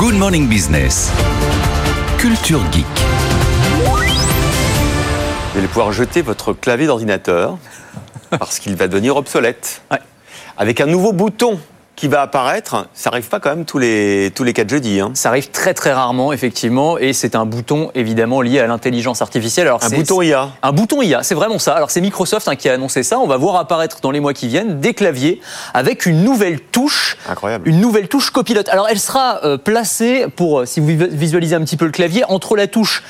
Good 0.00 0.14
Morning 0.14 0.48
Business. 0.48 1.12
Culture 2.16 2.62
Geek. 2.72 2.86
Vous 5.52 5.58
allez 5.58 5.68
pouvoir 5.68 5.92
jeter 5.92 6.22
votre 6.22 6.54
clavier 6.54 6.86
d'ordinateur 6.86 7.58
parce 8.30 8.60
qu'il 8.60 8.76
va 8.76 8.88
devenir 8.88 9.16
obsolète. 9.16 9.82
Ouais. 9.90 9.98
Avec 10.56 10.80
un 10.80 10.86
nouveau 10.86 11.12
bouton 11.12 11.60
qui 12.00 12.08
va 12.08 12.22
apparaître, 12.22 12.86
ça 12.94 13.10
arrive 13.10 13.28
pas 13.28 13.40
quand 13.40 13.50
même 13.50 13.66
tous 13.66 13.76
les, 13.76 14.32
tous 14.34 14.42
les 14.42 14.54
4 14.54 14.70
jeudis. 14.70 15.00
hein. 15.00 15.10
Ça 15.12 15.28
arrive 15.28 15.50
très 15.50 15.74
très 15.74 15.92
rarement, 15.92 16.32
effectivement, 16.32 16.96
et 16.96 17.12
c'est 17.12 17.34
un 17.34 17.44
bouton 17.44 17.90
évidemment 17.94 18.40
lié 18.40 18.58
à 18.58 18.66
l'intelligence 18.66 19.20
artificielle. 19.20 19.66
Alors, 19.66 19.84
Un 19.84 19.90
bouton 19.90 20.22
IA. 20.22 20.48
Un 20.62 20.72
bouton 20.72 21.02
IA, 21.02 21.22
c'est 21.22 21.34
vraiment 21.34 21.58
ça. 21.58 21.74
Alors 21.74 21.90
c'est 21.90 22.00
Microsoft 22.00 22.48
hein, 22.48 22.56
qui 22.56 22.70
a 22.70 22.72
annoncé 22.72 23.02
ça. 23.02 23.18
On 23.18 23.26
va 23.26 23.36
voir 23.36 23.56
apparaître 23.56 24.00
dans 24.00 24.12
les 24.12 24.20
mois 24.20 24.32
qui 24.32 24.48
viennent 24.48 24.80
des 24.80 24.94
claviers 24.94 25.42
avec 25.74 26.06
une 26.06 26.24
nouvelle 26.24 26.60
touche. 26.60 27.18
Incroyable. 27.28 27.68
Une 27.68 27.80
nouvelle 27.82 28.08
touche 28.08 28.30
copilote. 28.30 28.70
Alors 28.70 28.88
elle 28.88 28.98
sera 28.98 29.44
euh, 29.44 29.58
placée 29.58 30.24
pour, 30.34 30.60
euh, 30.60 30.64
si 30.64 30.80
vous 30.80 30.86
vi- 30.86 31.08
visualisez 31.10 31.54
un 31.54 31.60
petit 31.60 31.76
peu 31.76 31.84
le 31.84 31.90
clavier, 31.92 32.24
entre 32.28 32.56
la 32.56 32.66
touche 32.66 33.02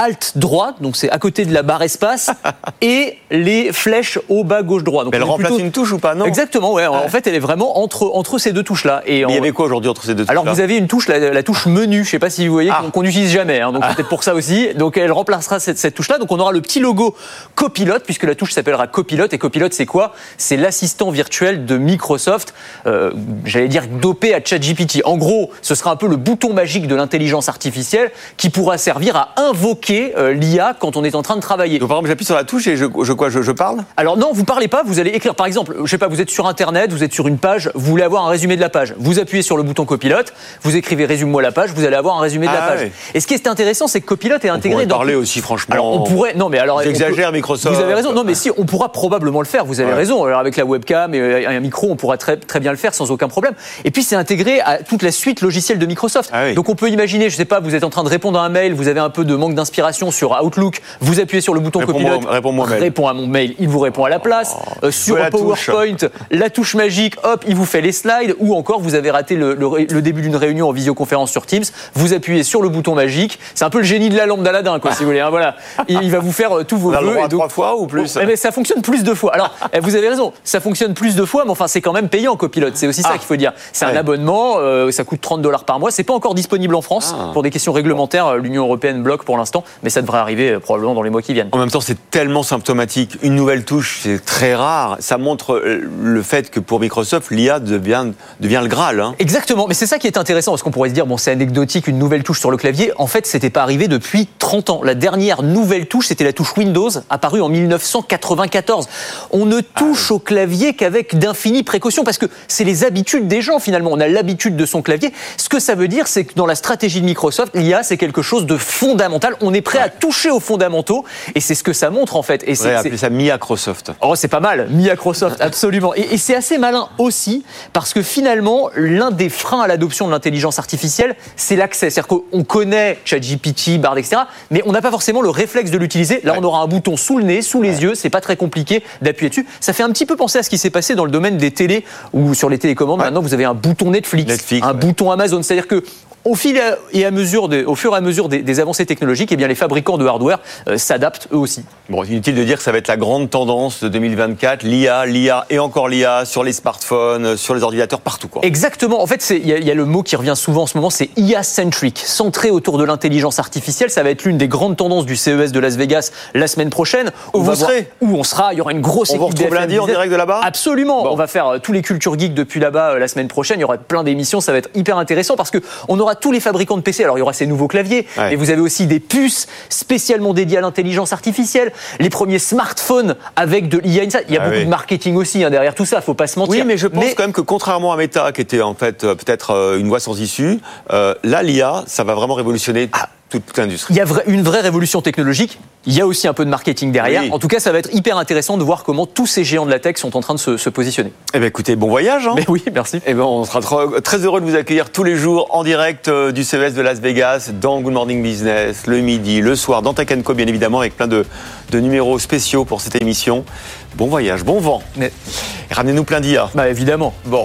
Alt 0.00 0.32
droite, 0.38 0.76
donc 0.80 0.96
c'est 0.96 1.10
à 1.10 1.18
côté 1.18 1.44
de 1.44 1.52
la 1.52 1.62
barre 1.62 1.82
espace, 1.82 2.30
et 2.80 3.18
les 3.32 3.72
flèches 3.72 4.18
haut 4.28 4.44
bas 4.44 4.62
gauche 4.62 4.84
droit. 4.84 5.02
Donc 5.02 5.12
Mais 5.12 5.18
elle 5.18 5.24
remplace 5.24 5.48
plutôt- 5.48 5.64
une 5.64 5.72
touche 5.72 5.90
ou 5.92 5.98
pas? 5.98 6.14
Non. 6.14 6.24
Exactement, 6.24 6.72
ouais. 6.72 6.86
En 6.86 7.08
fait, 7.08 7.26
elle 7.26 7.34
est 7.34 7.40
vraiment 7.40 7.80
entre, 7.82 8.10
entre 8.14 8.38
ces 8.38 8.52
deux 8.52 8.62
touches-là. 8.62 9.02
Et 9.06 9.24
Mais 9.26 9.32
il 9.32 9.34
y 9.34 9.38
avait 9.38 9.50
quoi 9.50 9.66
aujourd'hui 9.66 9.90
entre 9.90 10.04
ces 10.04 10.14
deux 10.14 10.24
alors 10.28 10.44
touches-là? 10.44 10.54
vous 10.54 10.60
avez 10.60 10.76
une 10.76 10.86
touche, 10.86 11.08
la, 11.08 11.18
la 11.18 11.42
touche 11.42 11.66
menu, 11.66 12.04
je 12.04 12.10
sais 12.10 12.20
pas 12.20 12.30
si 12.30 12.46
vous 12.46 12.52
voyez, 12.52 12.70
Ah. 12.72 12.84
qu'on 12.92 13.02
n'utilise 13.02 13.32
jamais, 13.32 13.60
hein, 13.60 13.72
donc 13.72 13.82
peut-être 13.94 14.08
pour 14.08 14.22
ça 14.22 14.34
aussi. 14.34 14.68
Donc 14.74 14.96
elle 14.96 15.10
remplacera 15.10 15.58
cette, 15.58 15.78
cette 15.78 15.94
touche-là. 15.96 16.18
Donc 16.18 16.30
on 16.30 16.38
aura 16.38 16.52
le 16.52 16.60
petit 16.60 16.78
logo 16.78 17.16
Copilot, 17.56 17.98
puisque 18.04 18.22
la 18.22 18.36
touche 18.36 18.52
s'appellera 18.52 18.86
Copilot. 18.86 19.26
Et 19.32 19.38
Copilot, 19.38 19.68
c'est 19.72 19.86
quoi? 19.86 20.14
C'est 20.36 20.56
l'assistant 20.56 21.10
virtuel 21.10 21.66
de 21.66 21.76
Microsoft, 21.76 22.54
euh, 22.86 23.10
j'allais 23.44 23.66
dire 23.68 23.86
dopé 24.00 24.32
à 24.32 24.40
ChatGPT. 24.44 25.02
En 25.04 25.16
gros, 25.16 25.50
ce 25.62 25.74
sera 25.74 25.90
un 25.90 25.96
peu 25.96 26.06
le 26.06 26.16
bouton 26.16 26.52
magique 26.52 26.86
de 26.86 26.94
l'intelligence 26.94 27.48
artificielle 27.48 28.12
qui 28.36 28.50
pourra 28.50 28.78
servir 28.78 29.16
à 29.16 29.30
invoquer 29.40 29.87
euh, 30.16 30.32
l'IA 30.32 30.74
quand 30.78 30.96
on 30.96 31.04
est 31.04 31.14
en 31.14 31.22
train 31.22 31.36
de 31.36 31.40
travailler. 31.40 31.78
Donc 31.78 31.88
par 31.88 31.96
exemple, 31.98 32.08
j'appuie 32.08 32.24
sur 32.24 32.34
la 32.34 32.44
touche 32.44 32.66
et 32.66 32.76
je, 32.76 32.84
je 33.02 33.12
quoi 33.12 33.30
je, 33.30 33.42
je 33.42 33.52
parle? 33.52 33.78
Alors 33.96 34.16
non, 34.16 34.30
vous 34.32 34.44
parlez 34.44 34.68
pas, 34.68 34.82
vous 34.84 34.98
allez 35.00 35.10
écrire 35.10 35.34
par 35.34 35.46
exemple, 35.46 35.76
je 35.84 35.90
sais 35.90 35.98
pas, 35.98 36.08
vous 36.08 36.20
êtes 36.20 36.30
sur 36.30 36.46
internet, 36.46 36.92
vous 36.92 37.02
êtes 37.04 37.12
sur 37.12 37.26
une 37.28 37.38
page, 37.38 37.70
vous 37.74 37.86
voulez 37.90 38.02
avoir 38.02 38.26
un 38.26 38.30
résumé 38.30 38.56
de 38.56 38.60
la 38.60 38.68
page. 38.68 38.94
Vous 38.98 39.18
appuyez 39.18 39.42
sur 39.42 39.56
le 39.56 39.62
bouton 39.62 39.84
copilote, 39.84 40.32
vous 40.62 40.76
écrivez 40.76 41.04
résume-moi 41.06 41.42
la 41.42 41.52
page, 41.52 41.70
vous 41.74 41.84
allez 41.84 41.96
avoir 41.96 42.18
un 42.18 42.20
résumé 42.20 42.46
de 42.46 42.52
la 42.52 42.62
Ah 42.64 42.68
page. 42.72 42.90
Et 43.14 43.20
ce 43.20 43.26
qui 43.26 43.34
est 43.34 43.46
intéressant, 43.46 43.86
c'est 43.88 44.00
que 44.00 44.06
copilote 44.06 44.44
est 44.44 44.50
On 44.50 44.54
intégré 44.54 44.74
pourrait 44.74 44.86
dans 44.86 44.96
parler 44.96 45.14
aussi, 45.14 45.40
franchement. 45.40 45.74
alors 45.74 45.86
on 45.86 46.04
pourrait 46.04 46.34
non 46.34 46.48
mais 46.48 46.58
alors 46.58 46.78
on 46.78 46.82
J'exagère, 46.82 47.32
Microsoft. 47.32 47.74
Vous 47.74 47.82
avez 47.82 47.94
raison. 47.94 48.12
Non 48.12 48.24
mais 48.24 48.34
si 48.34 48.50
on 48.56 48.64
pourra 48.64 48.92
probablement 48.92 49.40
le 49.40 49.46
faire. 49.46 49.64
Vous 49.64 49.80
avez 49.80 49.90
Ouais. 49.90 49.96
raison. 49.96 50.24
Alors 50.24 50.38
avec 50.40 50.56
la 50.56 50.64
webcam 50.66 51.14
et 51.14 51.20
euh, 51.20 51.48
un 51.48 51.60
micro, 51.60 51.88
on 51.90 51.96
pourra 51.96 52.16
très 52.18 52.36
très 52.36 52.60
bien 52.60 52.70
le 52.72 52.76
faire 52.76 52.92
sans 52.94 53.10
aucun 53.10 53.28
problème. 53.28 53.54
Et 53.84 53.90
puis 53.90 54.02
c'est 54.02 54.16
intégré 54.16 54.60
à 54.60 54.78
toute 54.82 55.02
la 55.02 55.10
suite 55.12 55.40
logicielle 55.40 55.78
de 55.78 55.86
Microsoft. 55.86 56.30
Ah 56.32 56.44
oui. 56.46 56.54
Donc 56.54 56.68
on 56.68 56.74
peut 56.74 56.88
imaginer, 56.90 57.30
je 57.30 57.36
sais 57.36 57.44
pas, 57.46 57.60
vous 57.60 57.74
êtes 57.74 57.84
en 57.84 57.90
train 57.90 58.02
de 58.04 58.08
répondre 58.08 58.38
à 58.38 58.44
un 58.44 58.48
mail, 58.48 58.74
vous 58.74 58.88
avez 58.88 59.00
un 59.00 59.10
peu 59.10 59.24
de 59.24 59.34
manque 59.34 59.54
d'inspiration 59.54 59.77
sur 60.10 60.42
Outlook, 60.42 60.80
vous 61.00 61.20
appuyez 61.20 61.40
sur 61.40 61.54
le 61.54 61.60
bouton 61.60 61.80
copilote, 61.80 62.24
réponds-moi 62.26 62.66
au 62.66 62.68
mail. 62.68 62.80
répond 62.80 63.06
à 63.08 63.12
mon 63.12 63.26
mail, 63.26 63.54
il 63.58 63.68
vous 63.68 63.78
répond 63.78 64.04
à 64.04 64.08
la 64.08 64.18
place. 64.18 64.56
Euh, 64.82 64.90
sur 64.90 65.16
touche. 65.30 65.66
PowerPoint, 65.66 66.08
la 66.30 66.50
touche 66.50 66.74
magique, 66.74 67.14
hop, 67.22 67.44
il 67.46 67.54
vous 67.54 67.64
fait 67.64 67.80
les 67.80 67.92
slides. 67.92 68.34
Ou 68.40 68.54
encore, 68.54 68.80
vous 68.80 68.94
avez 68.94 69.10
raté 69.10 69.36
le, 69.36 69.54
le 69.54 69.66
ré- 69.66 69.86
le 69.90 70.02
début 70.02 70.22
d'une 70.22 70.36
réunion 70.36 70.68
en 70.68 70.72
visioconférence 70.72 71.30
sur 71.30 71.46
Teams, 71.46 71.64
vous 71.94 72.12
appuyez 72.12 72.42
sur 72.42 72.60
le 72.62 72.68
bouton 72.68 72.94
magique. 72.94 73.38
C'est 73.54 73.64
un 73.64 73.70
peu 73.70 73.78
le 73.78 73.84
génie 73.84 74.08
de 74.08 74.16
la 74.16 74.26
lampe 74.26 74.42
d'Aladin, 74.42 74.78
quoi, 74.80 74.92
si 74.92 75.00
vous 75.00 75.06
voulez. 75.06 75.20
hein, 75.20 75.30
voilà, 75.30 75.56
il, 75.88 75.98
il 76.02 76.10
va 76.10 76.18
vous 76.18 76.32
faire 76.32 76.58
euh, 76.58 76.64
tous 76.64 76.76
vos 76.76 76.90
vœux. 76.90 77.14
donc- 77.28 77.30
trois 77.30 77.48
fois 77.48 77.76
ou 77.76 77.86
plus 77.86 78.18
eh 78.20 78.26
ben, 78.26 78.36
ça 78.36 78.50
fonctionne 78.52 78.82
plus 78.82 79.02
de 79.04 79.14
fois. 79.14 79.32
Alors, 79.34 79.54
eh, 79.72 79.80
vous 79.80 79.94
avez 79.96 80.08
raison, 80.08 80.32
ça 80.44 80.60
fonctionne 80.60 80.94
plus 80.94 81.14
de 81.16 81.24
fois, 81.24 81.44
mais 81.44 81.50
enfin, 81.50 81.68
c'est 81.68 81.80
quand 81.80 81.92
même 81.92 82.08
payant, 82.08 82.36
copilote. 82.36 82.76
C'est 82.76 82.86
aussi 82.86 83.02
ça 83.02 83.10
Ah. 83.14 83.18
qu'il 83.18 83.26
faut 83.26 83.36
dire. 83.36 83.52
C'est 83.72 83.86
Ouais. 83.86 83.92
un 83.92 83.96
abonnement, 83.96 84.54
euh, 84.58 84.90
ça 84.90 85.04
coûte 85.04 85.20
30 85.20 85.40
dollars 85.42 85.64
par 85.64 85.78
mois. 85.80 85.90
C'est 85.90 86.02
pas 86.04 86.14
encore 86.14 86.34
disponible 86.34 86.74
en 86.74 86.82
France. 86.82 87.14
Ah. 87.18 87.30
Pour 87.32 87.42
des 87.42 87.50
questions 87.50 87.72
réglementaires, 87.72 88.36
l'Union 88.36 88.64
européenne 88.64 89.02
bloque 89.02 89.24
pour 89.24 89.36
l'instant, 89.38 89.57
mais 89.82 89.90
ça 89.90 90.02
devrait 90.02 90.18
arriver 90.18 90.50
euh, 90.50 90.60
probablement 90.60 90.94
dans 90.94 91.02
les 91.02 91.10
mois 91.10 91.22
qui 91.22 91.32
viennent. 91.34 91.48
En 91.52 91.58
même 91.58 91.70
temps, 91.70 91.80
c'est 91.80 92.10
tellement 92.10 92.42
symptomatique. 92.42 93.18
Une 93.22 93.34
nouvelle 93.34 93.64
touche, 93.64 94.00
c'est 94.02 94.24
très 94.24 94.54
rare. 94.54 94.96
Ça 95.00 95.18
montre 95.18 95.54
euh, 95.54 95.88
le 96.02 96.22
fait 96.22 96.50
que 96.50 96.60
pour 96.60 96.80
Microsoft, 96.80 97.30
l'IA 97.30 97.60
devient, 97.60 98.06
devient 98.40 98.60
le 98.62 98.68
Graal. 98.68 99.00
hein. 99.00 99.14
Exactement, 99.18 99.66
mais 99.68 99.74
c'est 99.74 99.86
ça 99.86 99.98
qui 99.98 100.06
est 100.06 100.18
intéressant, 100.18 100.52
parce 100.52 100.62
qu'on 100.62 100.70
pourrait 100.70 100.88
se 100.90 100.94
dire, 100.94 101.06
bon, 101.06 101.16
c'est 101.16 101.30
anecdotique, 101.30 101.86
une 101.88 101.98
nouvelle 101.98 102.22
touche 102.22 102.40
sur 102.40 102.50
le 102.50 102.56
clavier. 102.56 102.92
En 102.96 103.06
fait, 103.06 103.26
c'était 103.26 103.50
pas 103.50 103.62
arrivé 103.62 103.88
depuis 103.88 104.28
30 104.38 104.70
ans. 104.70 104.80
La 104.82 104.94
dernière 104.94 105.42
nouvelle 105.42 105.86
touche, 105.86 106.08
c'était 106.08 106.24
la 106.24 106.32
touche 106.32 106.56
Windows, 106.56 106.90
apparue 107.10 107.40
en 107.40 107.48
1994. 107.48 108.88
On 109.30 109.46
ne 109.46 109.60
touche 109.60 110.10
au 110.10 110.18
clavier 110.18 110.74
qu'avec 110.74 111.18
d'infinies 111.18 111.62
précautions, 111.62 112.04
parce 112.04 112.18
que 112.18 112.26
c'est 112.48 112.64
les 112.64 112.84
habitudes 112.84 113.28
des 113.28 113.42
gens, 113.42 113.58
finalement. 113.58 113.90
On 113.92 114.00
a 114.00 114.08
l'habitude 114.08 114.56
de 114.56 114.66
son 114.66 114.82
clavier. 114.82 115.12
Ce 115.36 115.48
que 115.48 115.58
ça 115.60 115.74
veut 115.74 115.88
dire, 115.88 116.06
c'est 116.06 116.24
que 116.24 116.34
dans 116.34 116.46
la 116.46 116.54
stratégie 116.54 117.00
de 117.00 117.06
Microsoft, 117.06 117.54
l'IA, 117.54 117.82
c'est 117.82 117.96
quelque 117.96 118.22
chose 118.22 118.46
de 118.46 118.56
fondamental. 118.56 119.34
On 119.40 119.47
est 119.54 119.60
prêt 119.62 119.78
à 119.78 119.88
toucher 119.88 120.30
aux 120.30 120.40
fondamentaux, 120.40 121.04
et 121.34 121.40
c'est 121.40 121.54
ce 121.54 121.62
que 121.62 121.72
ça 121.72 121.90
montre, 121.90 122.16
en 122.16 122.22
fait. 122.22 122.42
Et 122.46 122.52
On 122.52 122.54
c'est- 122.54 122.96
ça 122.96 123.10
Microsoft. 123.10 123.92
Oh, 124.00 124.14
c'est 124.14 124.28
pas 124.28 124.40
mal, 124.40 124.68
Microsoft, 124.70 125.40
absolument. 125.40 125.94
Et, 125.94 126.14
et 126.14 126.18
c'est 126.18 126.34
assez 126.34 126.58
malin 126.58 126.88
aussi, 126.98 127.44
parce 127.72 127.92
que 127.92 128.02
finalement, 128.02 128.70
l'un 128.76 129.10
des 129.10 129.28
freins 129.28 129.60
à 129.62 129.66
l'adoption 129.66 130.06
de 130.06 130.12
l'intelligence 130.12 130.58
artificielle, 130.58 131.16
c'est 131.36 131.56
l'accès. 131.56 131.90
C'est-à-dire 131.90 132.08
qu'on 132.08 132.44
connaît 132.44 132.98
ChatGPT, 133.04 133.78
Bard, 133.78 133.98
etc., 133.98 134.22
mais 134.50 134.62
on 134.66 134.72
n'a 134.72 134.80
pas 134.82 134.90
forcément 134.90 135.20
le 135.22 135.30
réflexe 135.30 135.70
de 135.70 135.78
l'utiliser. 135.78 136.20
Là, 136.24 136.32
Ouais. 136.32 136.38
on 136.40 136.44
aura 136.44 136.60
un 136.62 136.66
bouton 136.66 136.96
sous 136.96 137.18
le 137.18 137.24
nez, 137.24 137.42
sous 137.42 137.62
les 137.62 137.82
yeux, 137.82 137.94
c'est 137.94 138.10
pas 138.10 138.20
très 138.20 138.36
compliqué 138.36 138.82
d'appuyer 139.02 139.28
dessus. 139.30 139.46
Ça 139.60 139.72
fait 139.72 139.82
un 139.82 139.90
petit 139.90 140.06
peu 140.06 140.16
penser 140.16 140.38
à 140.38 140.42
ce 140.42 140.50
qui 140.50 140.58
s'est 140.58 140.70
passé 140.70 140.94
dans 140.94 141.04
le 141.04 141.10
domaine 141.10 141.36
des 141.38 141.50
télés, 141.50 141.84
ou 142.12 142.34
sur 142.34 142.48
les 142.48 142.58
télécommandes. 142.58 142.98
Maintenant, 143.00 143.20
vous 143.22 143.34
avez 143.34 143.44
un 143.44 143.54
bouton 143.54 143.90
Netflix, 143.90 144.30
Netflix, 144.30 144.66
un 144.66 144.74
bouton 144.74 145.10
Amazon. 145.10 145.42
C'est-à-dire 145.42 145.66
que 145.68 145.82
au 146.24 146.34
fil 146.34 146.60
et 146.92 147.04
à 147.04 147.10
mesure, 147.10 147.48
au 147.66 147.74
fur 147.74 147.94
et 147.94 147.96
à 147.96 148.00
mesure 148.00 148.28
des, 148.28 148.42
des 148.42 148.60
avancées 148.60 148.86
technologiques, 148.86 149.32
eh 149.32 149.36
bien, 149.36 149.46
les 149.48 149.54
fabricants 149.54 149.98
de 149.98 150.06
hardware 150.06 150.40
euh, 150.68 150.76
s'adaptent 150.78 151.28
eux 151.32 151.36
aussi. 151.36 151.64
Bon, 151.88 152.04
inutile 152.04 152.34
de 152.34 152.44
dire 152.44 152.58
que 152.58 152.62
ça 152.62 152.72
va 152.72 152.78
être 152.78 152.88
la 152.88 152.96
grande 152.96 153.30
tendance 153.30 153.82
de 153.82 153.88
2024. 153.88 154.62
L'IA, 154.62 155.06
l'IA 155.06 155.46
et 155.50 155.58
encore 155.58 155.88
l'IA 155.88 156.24
sur 156.24 156.44
les 156.44 156.52
smartphones, 156.52 157.36
sur 157.36 157.54
les 157.54 157.62
ordinateurs, 157.62 158.00
partout. 158.00 158.28
Quoi. 158.28 158.42
Exactement. 158.44 159.00
En 159.02 159.06
fait, 159.06 159.24
il 159.30 159.46
y, 159.46 159.52
a- 159.52 159.58
il 159.58 159.66
y 159.66 159.70
a 159.70 159.74
le 159.74 159.84
mot 159.84 160.02
qui 160.02 160.16
revient 160.16 160.34
souvent 160.36 160.62
en 160.62 160.66
ce 160.66 160.76
moment, 160.76 160.90
c'est 160.90 161.10
IA-centric, 161.16 161.98
centré 161.98 162.50
autour 162.50 162.78
de 162.78 162.84
l'intelligence 162.84 163.38
artificielle. 163.38 163.90
Ça 163.90 164.02
va 164.02 164.10
être 164.10 164.24
l'une 164.24 164.38
des 164.38 164.48
grandes 164.48 164.76
tendances 164.76 165.06
du 165.06 165.16
CES 165.16 165.52
de 165.52 165.60
Las 165.60 165.76
Vegas 165.76 166.10
la 166.34 166.46
semaine 166.46 166.70
prochaine. 166.70 167.10
Où 167.32 167.38
On 167.38 167.42
vous 167.42 167.54
serez 167.54 167.88
Où 168.00 168.16
on 168.16 168.24
sera. 168.24 168.52
Il 168.52 168.58
y 168.58 168.60
aura 168.60 168.72
une 168.72 168.80
grosse 168.80 169.10
On 169.10 169.16
vous 169.18 169.24
équipe 169.26 169.32
retrouve 169.38 169.50
BFM 169.50 169.60
lundi 169.62 169.78
en 169.78 169.86
direct 169.86 170.12
de 170.12 170.16
là-bas 170.16 170.40
Absolument. 170.42 171.04
Bon. 171.04 171.10
On 171.12 171.16
va 171.16 171.26
faire 171.26 171.46
euh, 171.46 171.58
tous 171.58 171.72
les 171.72 171.82
cultures 171.82 172.18
geeks 172.18 172.34
depuis 172.34 172.60
là-bas 172.60 172.92
euh, 172.94 172.98
la 172.98 173.08
semaine 173.08 173.28
prochaine. 173.28 173.58
Il 173.58 173.62
y 173.62 173.64
aura 173.64 173.78
plein 173.78 174.04
d'émissions. 174.04 174.40
Ça 174.40 174.52
va 174.52 174.58
être 174.58 174.70
hyper 174.74 174.98
intéressant 174.98 175.36
parce 175.36 175.50
que 175.50 175.58
on 175.88 175.98
aura 176.08 176.16
tous 176.16 176.32
les 176.32 176.40
fabricants 176.40 176.76
de 176.76 176.82
PC. 176.82 177.04
Alors 177.04 177.16
il 177.18 177.20
y 177.20 177.22
aura 177.22 177.32
ces 177.32 177.46
nouveaux 177.46 177.68
claviers, 177.68 178.06
Ouais. 178.16 178.30
mais 178.30 178.36
vous 178.36 178.50
avez 178.50 178.60
aussi 178.60 178.86
des 178.86 179.00
puces 179.00 179.46
spécialement 179.68 180.34
dédiées 180.34 180.58
à 180.58 180.60
l'intelligence 180.60 181.12
artificielle, 181.12 181.72
les 182.00 182.10
premiers 182.10 182.38
smartphones 182.38 183.16
avec 183.36 183.68
de 183.68 183.78
l'IA. 183.78 184.04
Il 184.04 184.12
y 184.12 184.16
a 184.36 184.40
Ah 184.40 184.44
beaucoup 184.46 184.58
oui. 184.58 184.64
de 184.64 184.70
marketing 184.70 185.16
aussi 185.16 185.44
hein, 185.44 185.50
derrière 185.50 185.74
tout 185.74 185.84
ça. 185.84 186.00
Faut 186.00 186.14
pas 186.14 186.26
se 186.26 186.38
mentir. 186.38 186.54
Oui, 186.54 186.62
mais 186.66 186.76
je 186.76 186.86
pense 186.86 187.04
quand 187.14 187.22
même 187.24 187.32
que 187.32 187.40
contrairement 187.40 187.92
à 187.92 187.96
Meta, 187.96 188.32
qui 188.32 188.40
était 188.40 188.62
en 188.62 188.74
fait 188.74 189.04
euh, 189.04 189.14
peut-être 189.14 189.50
euh, 189.50 189.78
une 189.78 189.88
voie 189.88 190.00
sans 190.00 190.18
issue, 190.20 190.58
euh, 190.92 191.14
là, 191.24 191.42
l'IA, 191.42 191.84
ça 191.86 192.04
va 192.04 192.14
vraiment 192.14 192.34
révolutionner 192.34 192.88
toute, 192.88 193.02
toute 193.30 193.56
l'industrie. 193.58 193.94
Il 193.94 193.96
y 193.96 194.00
a 194.00 194.04
une 194.26 194.42
vraie 194.42 194.60
révolution 194.60 195.02
technologique. 195.02 195.58
Il 195.86 195.94
y 195.94 196.00
a 196.00 196.06
aussi 196.06 196.28
un 196.28 196.34
peu 196.34 196.44
de 196.44 196.50
marketing 196.50 196.92
derrière. 196.92 197.22
Oui. 197.22 197.30
En 197.32 197.38
tout 197.38 197.48
cas, 197.48 197.60
ça 197.60 197.72
va 197.72 197.78
être 197.78 197.94
hyper 197.94 198.18
intéressant 198.18 198.58
de 198.58 198.62
voir 198.64 198.84
comment 198.84 199.06
tous 199.06 199.26
ces 199.26 199.44
géants 199.44 199.64
de 199.64 199.70
la 199.70 199.78
tech 199.78 199.96
sont 199.96 200.16
en 200.16 200.20
train 200.20 200.34
de 200.34 200.38
se, 200.38 200.56
se 200.56 200.68
positionner. 200.68 201.12
Eh 201.34 201.38
bien, 201.38 201.48
écoutez, 201.48 201.76
bon 201.76 201.88
voyage. 201.88 202.26
Hein 202.26 202.34
Mais 202.36 202.44
oui, 202.48 202.62
merci. 202.74 203.00
Eh 203.06 203.14
ben, 203.14 203.22
on 203.22 203.44
sera 203.44 203.60
très 204.02 204.18
heureux 204.18 204.40
de 204.40 204.46
vous 204.46 204.56
accueillir 204.56 204.90
tous 204.90 205.04
les 205.04 205.16
jours 205.16 205.46
en 205.50 205.62
direct 205.64 206.08
euh, 206.08 206.32
du 206.32 206.44
CES 206.44 206.74
de 206.74 206.82
Las 206.82 207.00
Vegas, 207.00 207.50
dans 207.58 207.80
Good 207.80 207.92
Morning 207.92 208.22
Business, 208.22 208.86
le 208.86 209.00
midi, 209.00 209.40
le 209.40 209.56
soir, 209.56 209.82
dans 209.82 209.94
Tech 209.94 210.08
Co, 210.24 210.34
bien 210.34 210.46
évidemment, 210.46 210.80
avec 210.80 210.96
plein 210.96 211.06
de, 211.08 211.24
de 211.70 211.80
numéros 211.80 212.18
spéciaux 212.18 212.64
pour 212.64 212.80
cette 212.80 213.00
émission. 213.00 213.44
Bon 213.96 214.06
voyage, 214.08 214.44
bon 214.44 214.60
vent. 214.60 214.82
Mais- 214.96 215.12
Ramenez-nous 215.70 216.04
plein 216.04 216.20
d'IA. 216.20 216.50
Bah 216.54 216.68
évidemment. 216.68 217.12
Bon. 217.26 217.44